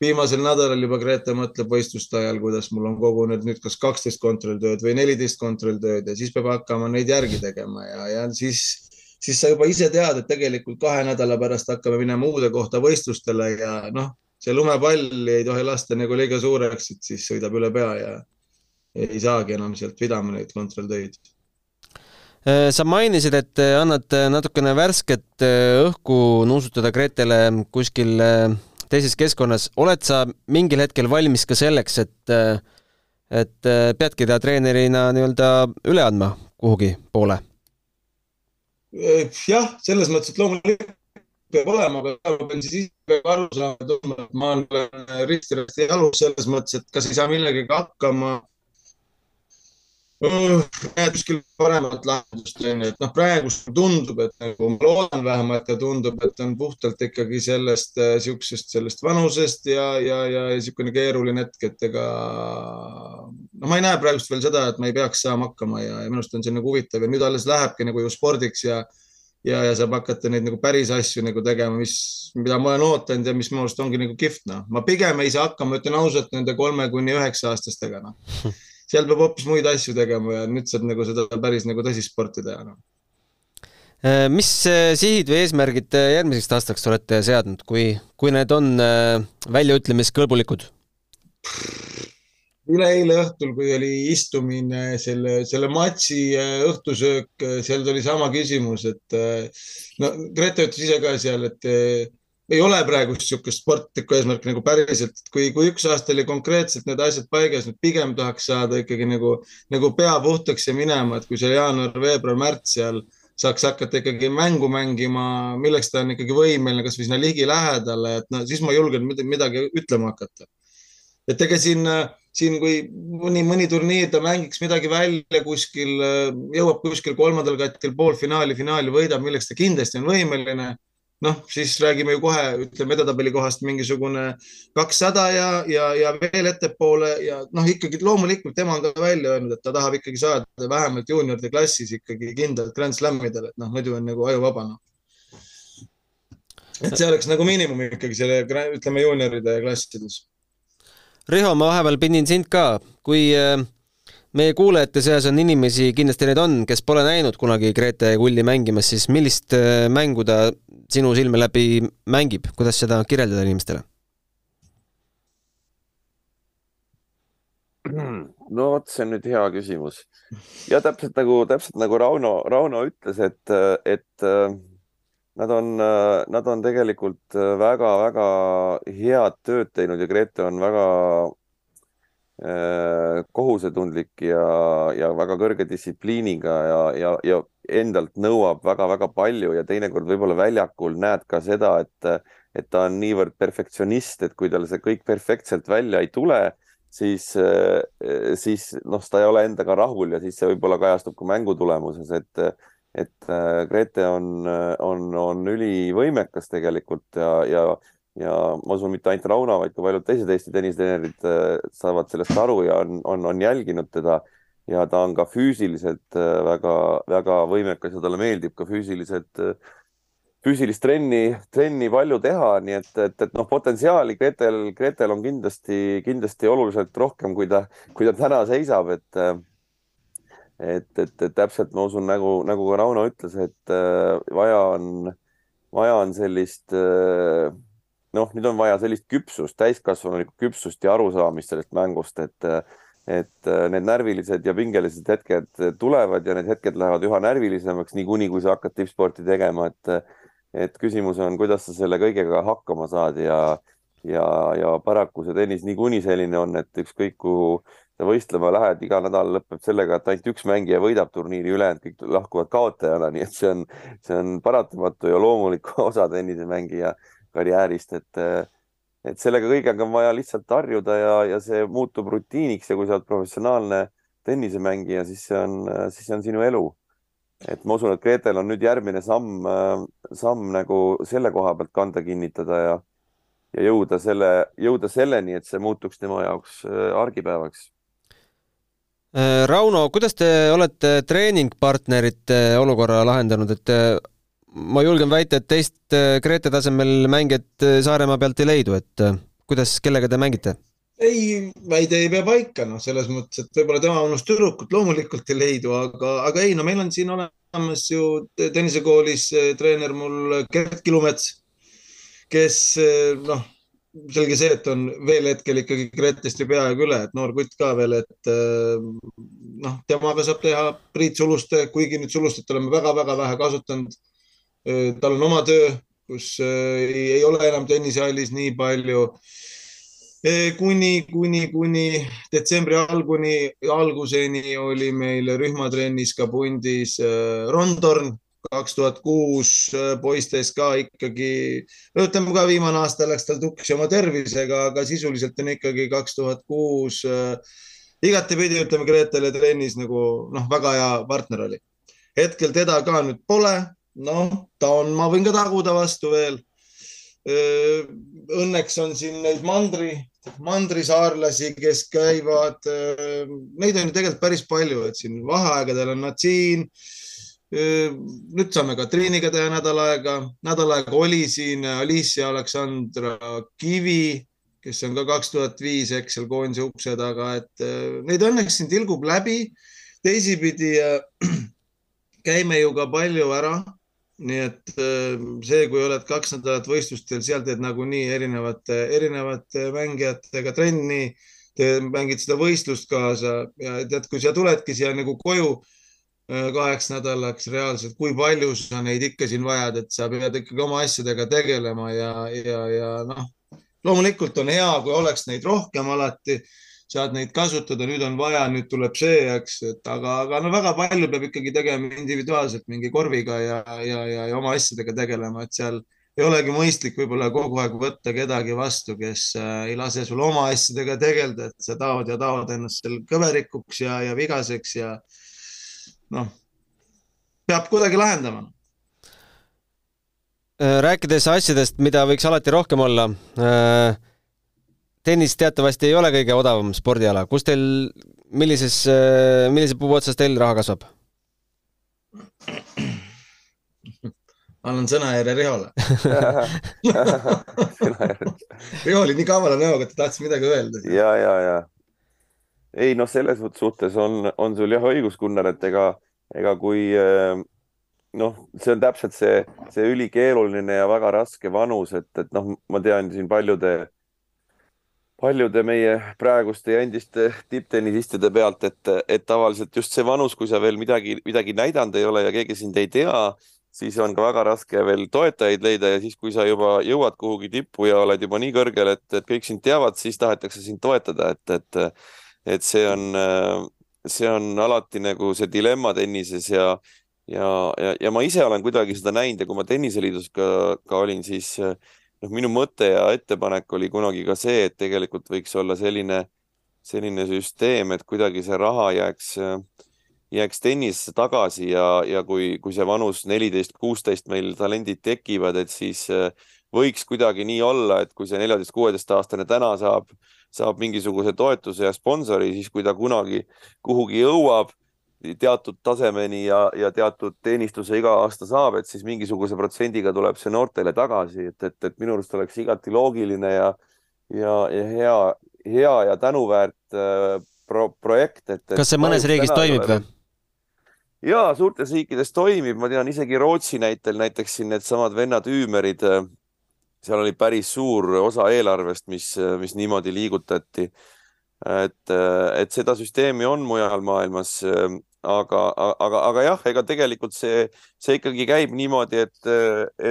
[0.00, 4.82] viimasel nädalal juba Grete mõtleb võistluste ajal, kuidas mul on kogunenud nüüd kas kaksteist kontrolltööd
[4.84, 8.86] või neliteist kontrolltööd ja siis peab hakkama neid järgi tegema ja, ja siis
[9.26, 13.50] siis sa juba ise tead, et tegelikult kahe nädala pärast hakkame minema uude kohta võistlustele
[13.56, 14.12] ja noh,
[14.42, 18.12] see lumepall ei tohi lasta nagu liiga suureks, et siis sõidab üle pea ja
[18.96, 21.18] ei saagi enam sealt pidama neid kontrolltöid.
[22.46, 27.40] Äh, sa mainisid, et annad natukene värsket äh, õhku nuusutada Gretele
[27.74, 28.54] kuskil äh,
[28.92, 29.72] teises keskkonnas.
[29.76, 32.34] oled sa mingil hetkel valmis ka selleks, et,
[33.34, 35.50] et peadki ta treenerina nii-öelda
[35.90, 37.40] üle andma kuhugi poole?
[38.96, 40.94] Jah, selles mõttes, et loomulikult
[41.52, 46.48] peab olema, aga ma pean siis ise aru saama, et ma olen risti-rästi jalus selles
[46.50, 48.40] mõttes, et kas ei saa millegagi hakkama
[50.16, 56.22] kuskil paremat lahendust onju, et noh, praegu tundub, et nagu ma loodan vähemalt ja tundub,
[56.24, 61.68] et on puhtalt ikkagi sellest äh, siuksest, sellest vanusest ja, ja, ja niisugune keeruline hetk,
[61.68, 62.04] et ega
[63.26, 66.08] no ma ei näe praegust veel seda, et ma ei peaks saama hakkama ja, ja
[66.08, 68.86] minu arust on see nagu huvitav ja nüüd alles lähebki nagu ju spordiks ja
[69.46, 73.28] ja, ja saab hakata neid nagu päris asju nagu tegema, mis, mida ma olen ootanud
[73.28, 74.64] ja mis minu arust ongi nagu kihvt, noh.
[74.72, 78.16] ma pigem ei saa hakkama, ütlen ausalt, nende kolme kuni üheksa aastastega, noh
[78.90, 82.44] seal peab hoopis muid asju tegema ja nüüd saab nagu seda päris nagu tõsist sporti
[82.46, 82.76] teha no..
[84.04, 89.24] Äh, mis äh, sihid või eesmärgid järgmiseks aastaks olete seadnud, kui, kui need on äh,
[89.56, 90.68] väljaütlemiskõlbulikud?
[92.66, 96.22] üleeile õhtul, kui oli istumine, selle, selle matši
[96.66, 99.14] õhtusöök, seal tuli sama küsimus, et
[100.02, 101.68] no Grete ütles ise ka seal, et
[102.52, 107.00] ei ole praegu niisugust sportlikku eesmärki nagu päriselt, kui, kui üks aasta oli konkreetselt need
[107.02, 109.36] asjad paigas, nüüd pigem tahaks saada ikkagi nagu,
[109.74, 113.02] nagu pea puhtaks ja minema, et kui see jaanuar, veebruar, märts seal
[113.36, 118.44] saaks hakata ikkagi mängu mängima, milleks ta on ikkagi võimeline, kasvõi sinna ligilähedale, et no
[118.48, 120.46] siis ma julgen midagi ütlema hakata.
[121.26, 121.82] et ega siin,
[122.30, 125.98] siin, kui mõni, mõni turniir ta mängiks midagi välja kuskil,
[126.54, 130.76] jõuab kuskil kolmandal katil poolfinaali, finaali võidab, milleks ta kindlasti on võimeline
[131.24, 134.24] noh, siis räägime ju kohe, ütleme edetabeli kohast mingisugune
[134.76, 139.56] kakssada ja, ja, ja veel ettepoole ja noh, ikkagi loomulikult tema on ka välja öelnud,
[139.56, 143.96] et ta tahab ikkagi saada vähemalt juunioride klassis ikkagi kindlalt Grand Slamidel, et noh, muidu
[143.96, 144.80] on nagu ajuvaba noh.
[146.82, 148.42] et see oleks nagu miinimum ikkagi selle,
[148.76, 150.26] ütleme juunioride klassides.
[151.32, 153.64] Riho, ma vahepeal pidin sind ka, kui äh
[154.36, 158.90] meie kuulajate seas on inimesi, kindlasti neid on, kes pole näinud kunagi Grete Kulli mängimas,
[158.92, 160.50] siis millist äh, mängu ta
[160.92, 161.80] sinu silme läbi
[162.12, 163.84] mängib, kuidas seda kirjeldada inimestele?
[167.86, 170.00] no vot, see on nüüd hea küsimus.
[170.70, 173.54] ja täpselt nagu, täpselt nagu Rauno, Rauno ütles, et,
[173.86, 174.56] et äh,
[175.36, 178.28] nad on, nad on tegelikult väga-väga
[178.88, 180.86] head tööd teinud ja Grete on väga
[181.28, 181.45] Äh,
[182.36, 184.42] kohusetundlik ja,
[184.92, 187.38] ja väga kõrge distsipliiniga ja, ja, ja
[187.80, 193.00] endalt nõuab väga-väga palju ja teinekord võib-olla väljakul näed ka seda, et, et ta on
[193.00, 196.40] niivõrd perfektsionist, et kui tal see kõik perfektselt välja ei tule,
[196.92, 197.32] siis,
[198.40, 202.12] siis noh, ta ei ole endaga rahul ja siis see võib-olla kajastub ka mängu tulemuses,
[202.20, 202.46] et,
[202.96, 204.46] et äh, Grete on,
[204.84, 207.66] on, on ülivõimekas tegelikult ja, ja
[208.20, 212.36] ja ma usun, mitte ainult Rauno, vaid ka paljud teised Eesti tennistreenerid äh, saavad sellest
[212.40, 214.22] aru ja on, on, on jälginud teda.
[214.66, 219.74] Ja ta on ka füüsiliselt väga-väga äh, võimekas ja talle meeldib ka füüsiliselt, äh,
[220.42, 226.00] füüsilist trenni, trenni palju teha, nii et, et, et noh, potentsiaali Gretel, Gretel on kindlasti,
[226.06, 227.62] kindlasti oluliselt rohkem, kui ta,
[227.94, 229.20] kui ta täna seisab, et
[230.56, 233.74] et, et, et täpselt ma usun, nagu, nagu ka Rauno ütles, et
[234.34, 235.12] vaja on,
[235.76, 237.52] vaja on sellist äh,
[238.16, 242.48] noh, nüüd on vaja sellist küpsust, täiskasvanulikku küpsust ja arusaamist sellest mängust, et,
[243.06, 248.30] et äh, need närvilised ja pingelised hetked tulevad ja need hetked lähevad üha närvilisemaks, niikuinii
[248.32, 250.12] kui sa hakkad tippsporti tegema, et,
[250.66, 253.40] et küsimus on, kuidas sa selle kõigega hakkama saad ja,
[254.04, 257.50] ja, ja paraku see tennis niikuinii selline on, et ükskõik kuhu
[257.96, 262.08] sa võistlema lähed, iga nädal lõpeb sellega, et ainult üks mängija võidab turniiri, ülejäänud kõik
[262.18, 263.64] lahkuvad kaotajana, nii et see on,
[264.04, 266.94] see on paratamatu ja loomulik osa tennisemängija
[267.36, 268.22] karjäärist, et,
[269.06, 272.98] et sellega kõigega on vaja lihtsalt harjuda ja, ja see muutub rutiiniks ja kui sa
[272.98, 273.86] oled professionaalne
[274.26, 275.62] tennisemängija, siis see on,
[275.94, 276.64] siis see on sinu elu.
[277.52, 279.44] et ma usun, et Gretel on nüüd järgmine samm,
[280.16, 282.74] samm nagu selle koha pealt kanda kinnitada ja,
[283.58, 286.62] ja jõuda selle, jõuda selleni, et see muutuks tema jaoks
[287.04, 287.70] argipäevaks
[289.48, 293.70] Rauno, kuidas te olete treeningpartnerite olukorra lahendanud, et
[294.56, 299.04] ma julgen väita, et teist äh, Grete tasemel mängijat äh, Saaremaa pealt ei leidu, et
[299.04, 300.56] äh, kuidas, kellega te mängite?
[300.96, 305.36] ei, väide ei pea paika, noh, selles mõttes, et võib-olla tema unus tüdrukut loomulikult ei
[305.36, 308.06] leidu, aga, aga ei, no meil on siin olemas ju
[308.38, 309.26] tennisekoolis
[309.60, 311.34] treener mul Gert Kilumets,
[312.32, 312.56] kes
[313.28, 313.44] noh,
[314.08, 317.74] selge see, et on veel hetkel ikkagi Gretest ju peaaegu üle, et noor kutt ka
[317.76, 324.00] veel, et noh, temaga saab teha Priit Suluste, kuigi nüüd Sulustet oleme väga-väga vähe kasutanud
[325.00, 325.70] tal on oma töö,
[326.06, 329.06] kus äh, ei, ei ole enam tennisehallis nii palju.
[330.26, 331.86] Äh, kuni, kuni, kuni
[332.32, 333.36] detsembri alguni,
[333.70, 336.98] alguseni oli meil rühmatrennis ka pundis
[337.52, 341.66] Rondorn kaks tuhat kuus poistes ka ikkagi,
[341.98, 346.44] ütleme ka viimane aasta läks tal tuksi oma tervisega, aga sisuliselt on ikkagi kaks tuhat
[346.46, 347.00] kuus
[348.06, 351.58] igatepidi ütleme Gretele trennis nagu noh, väga hea partner oli.
[352.16, 353.52] hetkel teda ka nüüd pole,
[353.96, 356.38] noh, ta on, ma võin ka taguda vastu veel.
[357.26, 359.96] Õnneks on siin neid mandri,
[360.42, 362.60] mandrisaarlasi, kes käivad,
[363.58, 366.68] neid on ju tegelikult päris palju, et siin vaheaegadel on nad siin.
[367.56, 373.18] nüüd saame Katriiniga teha nädal aega, nädal aega oli siin Alicia Aleksandra
[373.58, 374.26] Kivi,
[374.62, 377.66] kes on ka kaks tuhat viis Excel koondise ukse taga, et
[378.06, 379.46] neid õnneks siin tilgub läbi.
[380.02, 380.74] teisipidi
[382.26, 383.54] käime ju ka palju ära
[384.18, 390.54] nii et äh, see, kui oled kaks nädalat võistlustel, seal teed nagunii erinevate, erinevate mängijatega
[390.56, 391.10] trenni,
[391.56, 397.48] mängid seda võistlust kaasa ja tead, kui sa tuledki siia nagu koju äh, kaheks nädalaks
[397.52, 401.90] reaalselt, kui palju sa neid ikka siin vajad, et sa pead ikkagi oma asjadega tegelema
[401.92, 403.28] ja, ja, ja noh,
[403.84, 406.40] loomulikult on hea, kui oleks neid rohkem alati
[406.92, 410.72] saad neid kasutada, nüüd on vaja, nüüd tuleb see, eks, et aga, aga no väga
[410.78, 415.56] palju peab ikkagi tegema individuaalselt mingi korviga ja, ja, ja, ja oma asjadega tegelema, et
[415.56, 415.80] seal
[416.16, 420.46] ei olegi mõistlik võib-olla kogu aeg võtta kedagi vastu, kes äh, ei lase sul oma
[420.52, 424.94] asjadega tegeleda, et sa taod ja taod ennast seal kõverikuks ja, ja vigaseks ja
[426.14, 426.30] noh,
[427.50, 428.46] peab kuidagi lahendama.
[430.56, 433.98] Äh, rääkides asjadest, mida võiks alati rohkem olla äh,,
[435.06, 437.62] tennis teatavasti ei ole kõige odavam spordiala, kus teil,
[438.34, 440.86] millises, äh, millise puu otsas teil raha kasvab?
[444.66, 445.68] annan sõnajärje Rihole
[448.86, 450.82] Riho oli nii kavala näoga, et ta tahtis midagi öelda.
[450.90, 451.56] ja, ja, ja
[452.76, 455.94] ei noh, selles suhtes on, on sul jah õigus, Gunnar, et ega,
[456.36, 457.38] ega kui äh,
[458.20, 459.38] noh, see on täpselt see,
[459.72, 463.78] see ülikeeruline ja väga raske vanus, et, et noh, ma tean siin paljude
[465.20, 470.60] paljude meie praeguste ja endiste tipptennisistide pealt, et, et tavaliselt just see vanus, kui sa
[470.60, 473.14] veel midagi, midagi näidanud ei ole ja keegi sind ei tea,
[473.76, 477.50] siis on ka väga raske veel toetajaid leida ja siis, kui sa juba jõuad kuhugi
[477.52, 481.32] tippu ja oled juba nii kõrgel, et, et kõik sind teavad, siis tahetakse sind toetada,
[481.36, 482.06] et, et,
[482.56, 483.08] et see on,
[484.06, 486.74] see on alati nagu see dilemma tennises ja,
[487.26, 487.50] ja,
[487.80, 490.48] ja, ja ma ise olen kuidagi seda näinud ja kui ma Tenniseliidus ka,
[490.88, 491.74] ka olin, siis äh,
[492.22, 496.24] noh, minu mõte ja ettepanek oli kunagi ka see, et tegelikult võiks olla selline,
[496.86, 499.32] selline süsteem, et kuidagi see raha jääks,
[500.36, 505.72] jääks tennisesse tagasi ja, ja kui, kui see vanus neliteist, kuusteist meil talendid tekivad, et
[505.72, 506.06] siis
[506.74, 510.10] võiks kuidagi nii olla, et kui see neljateist, kuueteistaastane täna saab,
[510.54, 513.44] saab mingisuguse toetuse ja sponsori, siis kui ta kunagi
[513.84, 514.72] kuhugi jõuab
[515.38, 520.52] teatud tasemeni ja, ja teatud teenistuse iga aasta saab, et siis mingisuguse protsendiga tuleb see
[520.52, 523.70] noortele tagasi, et, et, et minu arust oleks igati loogiline ja,
[524.34, 525.16] ja, ja hea,
[525.76, 530.00] hea ja tänuväärt äh, pro, projekt, et, kas see mõnes riigis toimib või?
[531.26, 536.26] ja suurtes riikides toimib, ma tean isegi Rootsi näitel, näiteks siin needsamad vennad Üümerid, äh,
[537.06, 540.90] seal oli päris suur osa eelarvest, mis, mis niimoodi liigutati
[541.64, 544.58] et, et seda süsteemi on mujal maailmas,
[545.26, 545.62] aga,
[545.96, 547.66] aga, aga jah, ega tegelikult see,
[548.02, 549.50] see ikkagi käib niimoodi, et,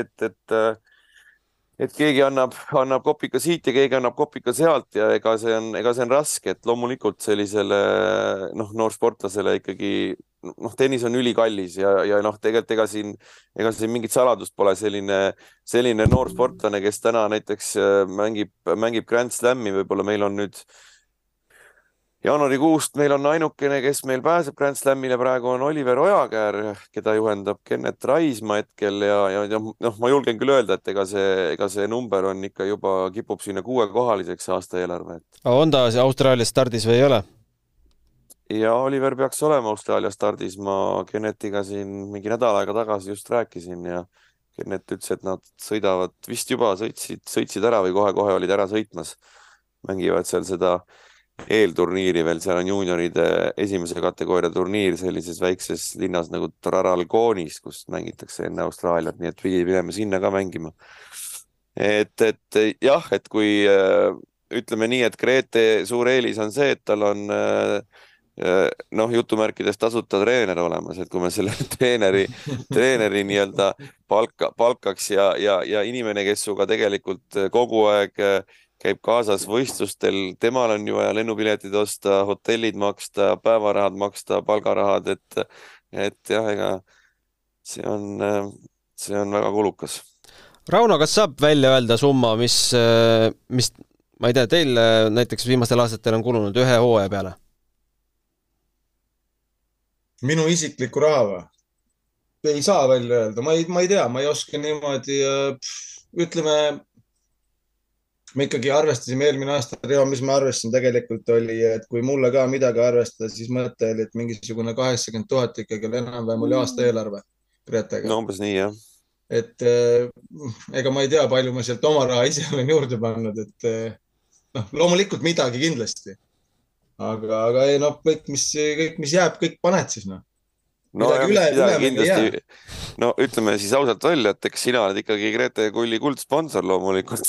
[0.02, 0.56] et, et,
[1.86, 5.74] et keegi annab, annab kopika siit ja keegi annab kopika sealt ja ega see on,
[5.78, 7.82] ega see on raske, et loomulikult sellisele
[8.58, 9.92] noh, noorsportlasele ikkagi
[10.50, 13.14] noh, tennis on ülikallis ja, ja noh, tegelikult ega siin,
[13.58, 15.20] ega siin mingit saladust pole, selline,
[15.68, 17.76] selline noor sportlane, kes täna näiteks
[18.10, 20.60] mängib, mängib Grand Slami, võib-olla meil on nüüd
[22.26, 26.58] jaanuarikuust meil on ainukene, kes meil pääseb Grand Slamile praegu on Oliver Ojakäär,
[26.94, 31.06] keda juhendab Kennet Raismaa hetkel ja, ja, ja noh, ma julgen küll öelda, et ega
[31.10, 35.22] see, ega see number on ikka juba, kipub sinna kuuekohaliseks aasta eelarve.
[35.46, 37.22] on ta Austraalias stardis või ei ole?
[38.50, 43.86] ja Oliver peaks olema Austraalia stardis, ma Kennetiga siin mingi nädal aega tagasi just rääkisin
[43.90, 44.06] ja
[44.56, 49.18] Kennet ütles, et nad sõidavad, vist juba sõitsid, sõitsid ära või kohe-kohe olid ära sõitmas.
[49.86, 50.80] mängivad seal seda
[51.50, 53.26] eelturniiri veel, seal on juunioride
[53.62, 59.66] esimese kategooria turniir sellises väikses linnas nagu Traralgonis, kus mängitakse enne Austraaliat, nii et pidi
[59.68, 60.72] minema sinna ka mängima.
[61.76, 63.66] et, et jah, et kui
[64.56, 67.80] ütleme nii, et Grete suur eelis on see, et tal on äh,
[68.92, 72.26] noh, jutumärkides tasuta treener olemas, et kui me selle treeneri,
[72.72, 73.72] treeneri nii-öelda
[74.12, 78.24] palka, palkaks ja, ja, ja inimene, kes sinuga tegelikult kogu aeg
[78.82, 85.48] käib kaasas võistlustel, temal on ju vaja lennupiletid osta, hotellid maksta, päevarahad maksta, palgarahad, et,
[85.92, 86.70] et jah, ega
[87.66, 88.20] see on,
[89.00, 90.02] see on väga kulukas.
[90.70, 92.58] Rauno, kas saab välja öelda summa, mis,
[93.54, 93.72] mis,
[94.20, 94.78] ma ei tea, teil
[95.14, 97.36] näiteks viimastel aastatel on kulunud ühe hooaja peale?
[100.26, 101.42] minu isiklikku raha või?
[102.50, 105.18] ei saa välja öelda, ma ei, ma ei tea, ma ei oska niimoodi,
[106.22, 106.56] ütleme,
[108.36, 112.44] me ikkagi arvestasime eelmine aasta, Riho, mis ma arvestasin tegelikult oli, et kui mulle ka
[112.52, 117.24] midagi arvestada, siis mõte oli, et mingisugune kaheksakümmend tuhat ikkagi oli enam-vähem oli aasta eelarve
[117.66, 118.10] Gretega.
[118.12, 118.76] no umbes nii, jah.
[119.30, 123.70] et ega ma ei tea, palju ma sealt oma raha ise olen juurde pannud, et
[124.60, 126.18] noh, loomulikult midagi kindlasti
[126.98, 130.24] aga, aga ei noh, kõik, mis, kõik, mis jääb, kõik paned siis noh.
[131.00, 132.44] No ja üle, midagi kindlasti,
[133.02, 137.28] no ütleme siis ausalt välja, et eks sina oled ikkagi Grete Kulli kuldsponsor loomulikult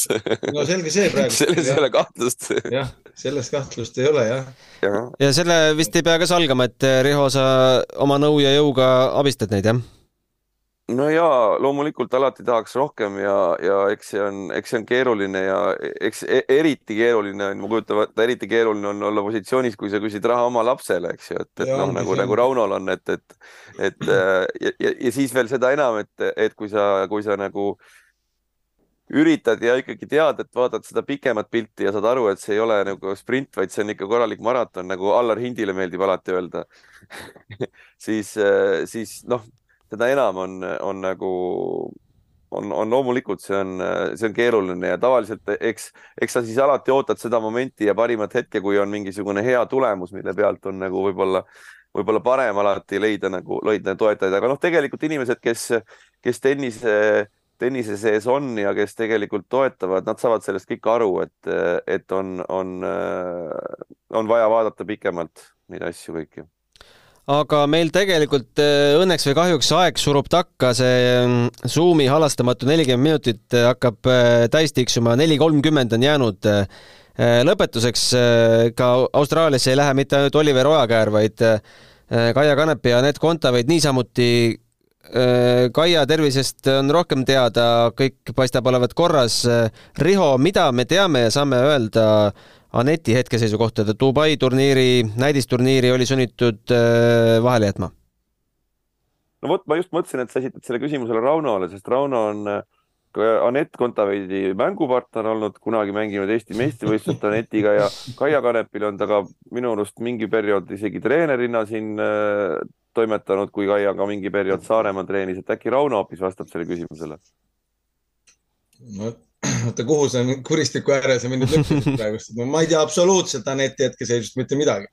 [0.55, 2.48] no selge see praegu selles ei ole kahtlust.
[2.72, 4.48] jah, selles kahtlust ei ole jah
[4.85, 5.05] ja.
[5.26, 7.46] ja selle vist ei pea ka salgama, et Riho, sa
[8.02, 9.85] oma nõu ja jõuga abistad neid, jah?
[10.94, 15.42] No jaa, loomulikult alati tahaks rohkem ja, ja eks see on, eks see on keeruline
[15.42, 15.59] ja
[16.07, 20.01] eks e eriti keeruline on, ma kujutan ette, eriti keeruline on olla positsioonis, kui sa
[20.03, 23.53] küsid raha oma lapsele, eks ju, et, et noh, nagu, nagu Raunol on, et, et,
[23.90, 27.38] et äh, ja, ja, ja siis veel seda enam, et, et kui sa, kui sa
[27.40, 27.72] nagu
[29.16, 32.62] üritad ja ikkagi tead, et vaatad seda pikemat pilti ja saad aru, et see ei
[32.62, 36.66] ole nagu sprint, vaid see on ikka korralik maraton, nagu Allar Hindile meeldib alati öelda.
[38.07, 39.44] Siis, äh, siis noh
[39.90, 41.31] seda enam on, on nagu,
[42.51, 43.79] on, on loomulikult, see on,
[44.14, 45.90] see on keeruline ja tavaliselt eks,
[46.22, 50.14] eks sa siis alati ootad seda momenti ja parimat hetke, kui on mingisugune hea tulemus,
[50.16, 51.44] mille pealt on nagu võib-olla,
[51.96, 55.68] võib-olla parem alati leida nagu, leida toetajaid, aga noh, tegelikult inimesed, kes,
[56.25, 56.96] kes tennise,
[57.61, 61.55] tennise sees on ja kes tegelikult toetavad, nad saavad sellest kõik aru, et,
[61.99, 62.77] et on, on,
[64.14, 66.46] on vaja vaadata pikemalt neid asju kõiki
[67.26, 73.02] aga meil tegelikult äh, õnneks või kahjuks aeg surub takka, see mm, Zoomi halastamatu nelikümmend
[73.02, 76.52] minutit äh, hakkab äh, täis tiksuma, neli kolmkümmend on jäänud.
[77.16, 78.02] lõpetuseks
[78.76, 78.86] ka
[79.16, 81.40] Austraaliasse ei lähe mitte ainult Oliver Ojakäär, vaid
[82.36, 84.26] Kaia Kanepi ja Anett Kontaveit niisamuti
[85.72, 89.38] Kaia tervisest on rohkem teada, kõik paistab olevat korras.
[89.96, 92.06] Riho, mida me teame ja saame öelda
[92.76, 97.90] Aneti hetkeseisu kohta, ta Dubai turniiri, näidisturniiri oli sunnitud äh, vahele jätma?
[99.42, 102.64] no vot, ma just mõtlesin, et sa esitad selle küsimusele Raunole, sest Rauno on äh,
[103.16, 107.86] Anett Kontaveidi mängupartner olnud, kunagi mänginud Eesti meistrivõistluste Anetiga ja
[108.18, 109.22] Kaia Kanepil on ta ka
[109.56, 112.58] minu arust mingi periood isegi treenerina siin äh,
[112.96, 117.20] toimetanud, kui Kaia ka mingi periood Saaremaa treenis, et äkki Rauno hoopis vastab sellele küsimusele?
[118.98, 119.14] no
[119.66, 123.88] oota, kuhu sa kuristiku ääres ja mind nüüd lükkasid praegust, ma ei tea absoluutselt Aneti
[123.88, 124.90] hetkeseisust mitte midagi.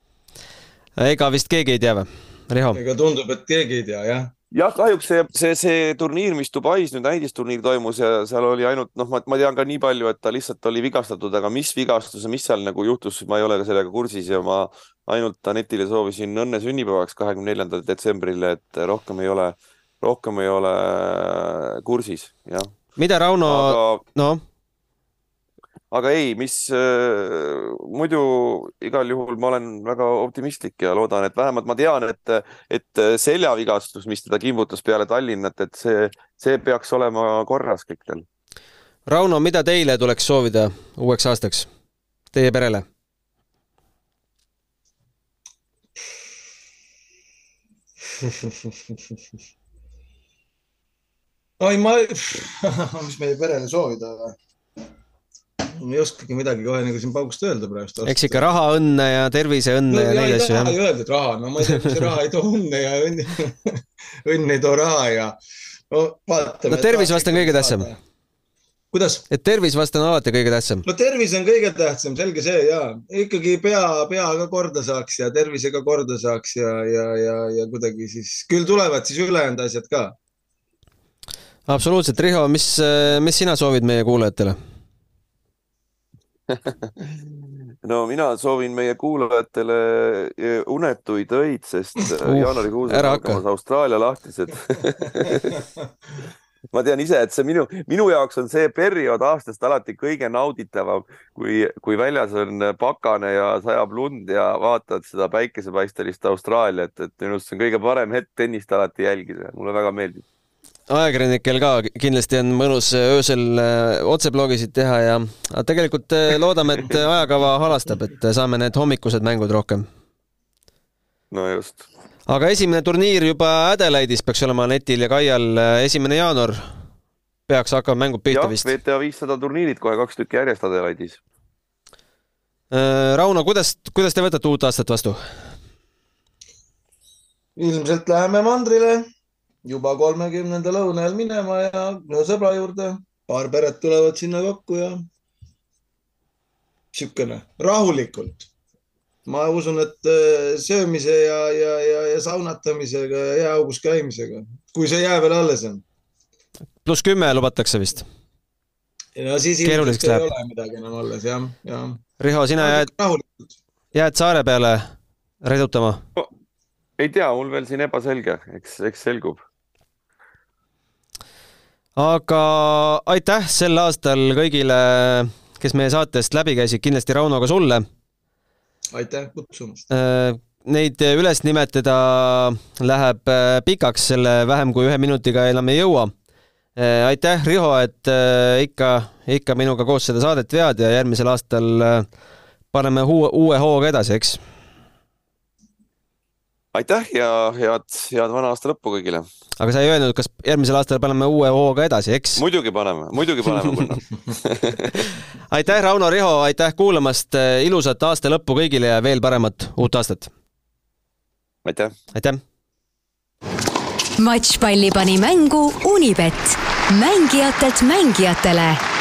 [1.08, 2.08] ega vist keegi ei tea või,
[2.54, 2.72] Riho?
[2.80, 6.92] ega tundub, et keegi ei tea, jah jah, kahjuks see, see, see turniir, mis Dubais
[6.94, 10.20] nüüd näidisturniir toimus ja seal oli ainult noh, ma, ma tean ka nii palju, et
[10.22, 13.58] ta lihtsalt oli vigastatud, aga mis vigastus ja mis seal nagu juhtus, ma ei ole
[13.60, 14.64] ka sellega kursis ja ma
[15.10, 19.50] ainult Anetile soovisin õnne sünnipäevaks, kahekümne neljandal detsembril, et rohkem ei ole,
[20.04, 20.74] rohkem ei ole
[21.88, 22.64] kursis, jah
[23.00, 24.42] mida Rauno aga..., noh?
[25.94, 28.20] aga ei, mis äh, muidu
[28.82, 32.32] igal juhul ma olen väga optimistlik ja loodan, et vähemalt ma tean, et,
[32.70, 36.08] et seljavigastus, mis teda kimbutas peale Tallinnat, et see,
[36.40, 38.24] see peaks olema korras kõik tal.
[39.06, 41.66] Rauno, mida teile tuleks soovida uueks aastaks,
[42.32, 42.82] teie perele?
[51.64, 51.98] oi, ma,
[53.06, 54.14] mis meie perele soovida?
[55.84, 58.06] ma ei oskagi midagi kohe nagu siin paugust öelda praegu.
[58.10, 60.70] eks ikka raha, õnne ja terviseõnne no, ja neid asju jah?
[60.70, 63.22] ei öeldud raha, no ma ei tea, mis raha ei too õnne ja õnn,
[64.36, 65.28] õnn ei too raha ja
[65.92, 66.74] no vaatame.
[66.76, 67.86] no tervis vast on kõige tähtsam.
[68.94, 69.18] kuidas?
[69.34, 70.84] et tervis vast on alati kõige tähtsam.
[70.86, 72.82] no tervis on kõige tähtsam, selge see ja
[73.24, 77.70] ikkagi pea, pea ka korda saaks ja tervise ka korda saaks ja, ja, ja, ja
[77.72, 80.10] kuidagi siis küll tulevad siis ülejäänud asjad ka
[81.66, 82.68] absoluutselt, Riho, mis,
[83.20, 84.54] mis sina soovid meie kuulajatele?
[87.84, 89.74] No mina soovin meie kuulajatele
[90.38, 94.54] e, unetuid öid, sest uh, jaanuarikuus on hakkamas Austraalia lahtised.
[96.72, 101.04] Ma tean ise, et see minu, minu jaoks on see periood aastast alati kõige nauditavam,
[101.36, 107.36] kui, kui väljas on pakane ja sajab lund ja vaatad seda päikesepaistelist Austraaliat, et minu
[107.36, 110.24] arust see on kõige parem hetk tennist alati jälgida, mulle väga meeldib
[110.92, 111.70] ajakirjanikel ka
[112.00, 115.16] kindlasti on mõnus öösel äh, otseblogisid teha ja
[115.66, 119.86] tegelikult äh, loodame, et ajakava halastab, et saame need hommikused mängud rohkem.
[121.32, 121.86] no just.
[122.28, 126.52] aga esimene turniir juba Adelaide'is peaks olema netil ja Kaial, äh, esimene jaanuar
[127.48, 128.68] peaks hakkama mängud pihta vist.
[128.68, 131.18] VTA viissada turniirid kohe kaks tükki järjest Adelaide'is.
[133.14, 135.12] Rauno, kuidas, kuidas te võtate uut aastat vastu?
[137.54, 138.94] ilmselt läheme mandrile
[139.68, 142.94] juba kolmekümnenda lõuna ajal minema ja ühe sõbra juurde,
[143.28, 144.90] paar peret tulevad sinna kokku ja
[146.94, 148.50] niisugune rahulikult.
[149.26, 154.42] ma usun, et äh, söömise ja, ja, ja, ja saunatamisega ja jääaugus käimisega,
[154.76, 155.78] kui see jää veel alles on.
[156.84, 158.04] pluss kümme lubatakse vist?
[159.16, 161.88] ja siis ilmselt ei ole midagi enam alles, jah, jah.
[162.20, 162.92] Riho, sina jääd,
[163.94, 164.76] jääd saare peale
[165.40, 166.28] redutama no,?
[166.98, 169.40] ei tea, mul veel siin ebaselge, eks, eks selgub
[171.98, 172.40] aga
[173.14, 174.78] aitäh sel aastal kõigile,
[175.62, 177.82] kes meie saatest läbi käisid, kindlasti Rauno ka sulle.
[178.92, 179.90] aitäh kutsumast.
[179.94, 180.34] Äh,
[180.66, 186.08] neid üles nimetada läheb äh, pikaks, selle vähem kui ühe minutiga enam ei jõua.
[186.74, 188.10] Äh, aitäh, Riho, et
[188.60, 188.90] ikka,
[189.26, 191.70] ikka minuga koos seda saadet vead ja järgmisel aastal
[192.74, 194.34] paneme uue, uue hooga edasi, eks
[196.74, 199.22] aitäh ja head, head vana aasta lõppu kõigile.
[199.58, 202.38] aga sa ei öelnud, kas järgmisel aastal paneme uue hooga edasi, eks?
[202.42, 203.98] muidugi paneme, muidugi paneme Gunnar
[205.58, 210.30] aitäh, Rauno Riho, aitäh kuulamast, ilusat aasta lõppu kõigile ja veel paremat uut aastat!
[211.68, 211.94] aitäh!
[212.14, 212.42] aitäh!
[214.24, 216.58] matšpalli pani mängu Unibet,
[216.98, 218.93] mängijatelt mängijatele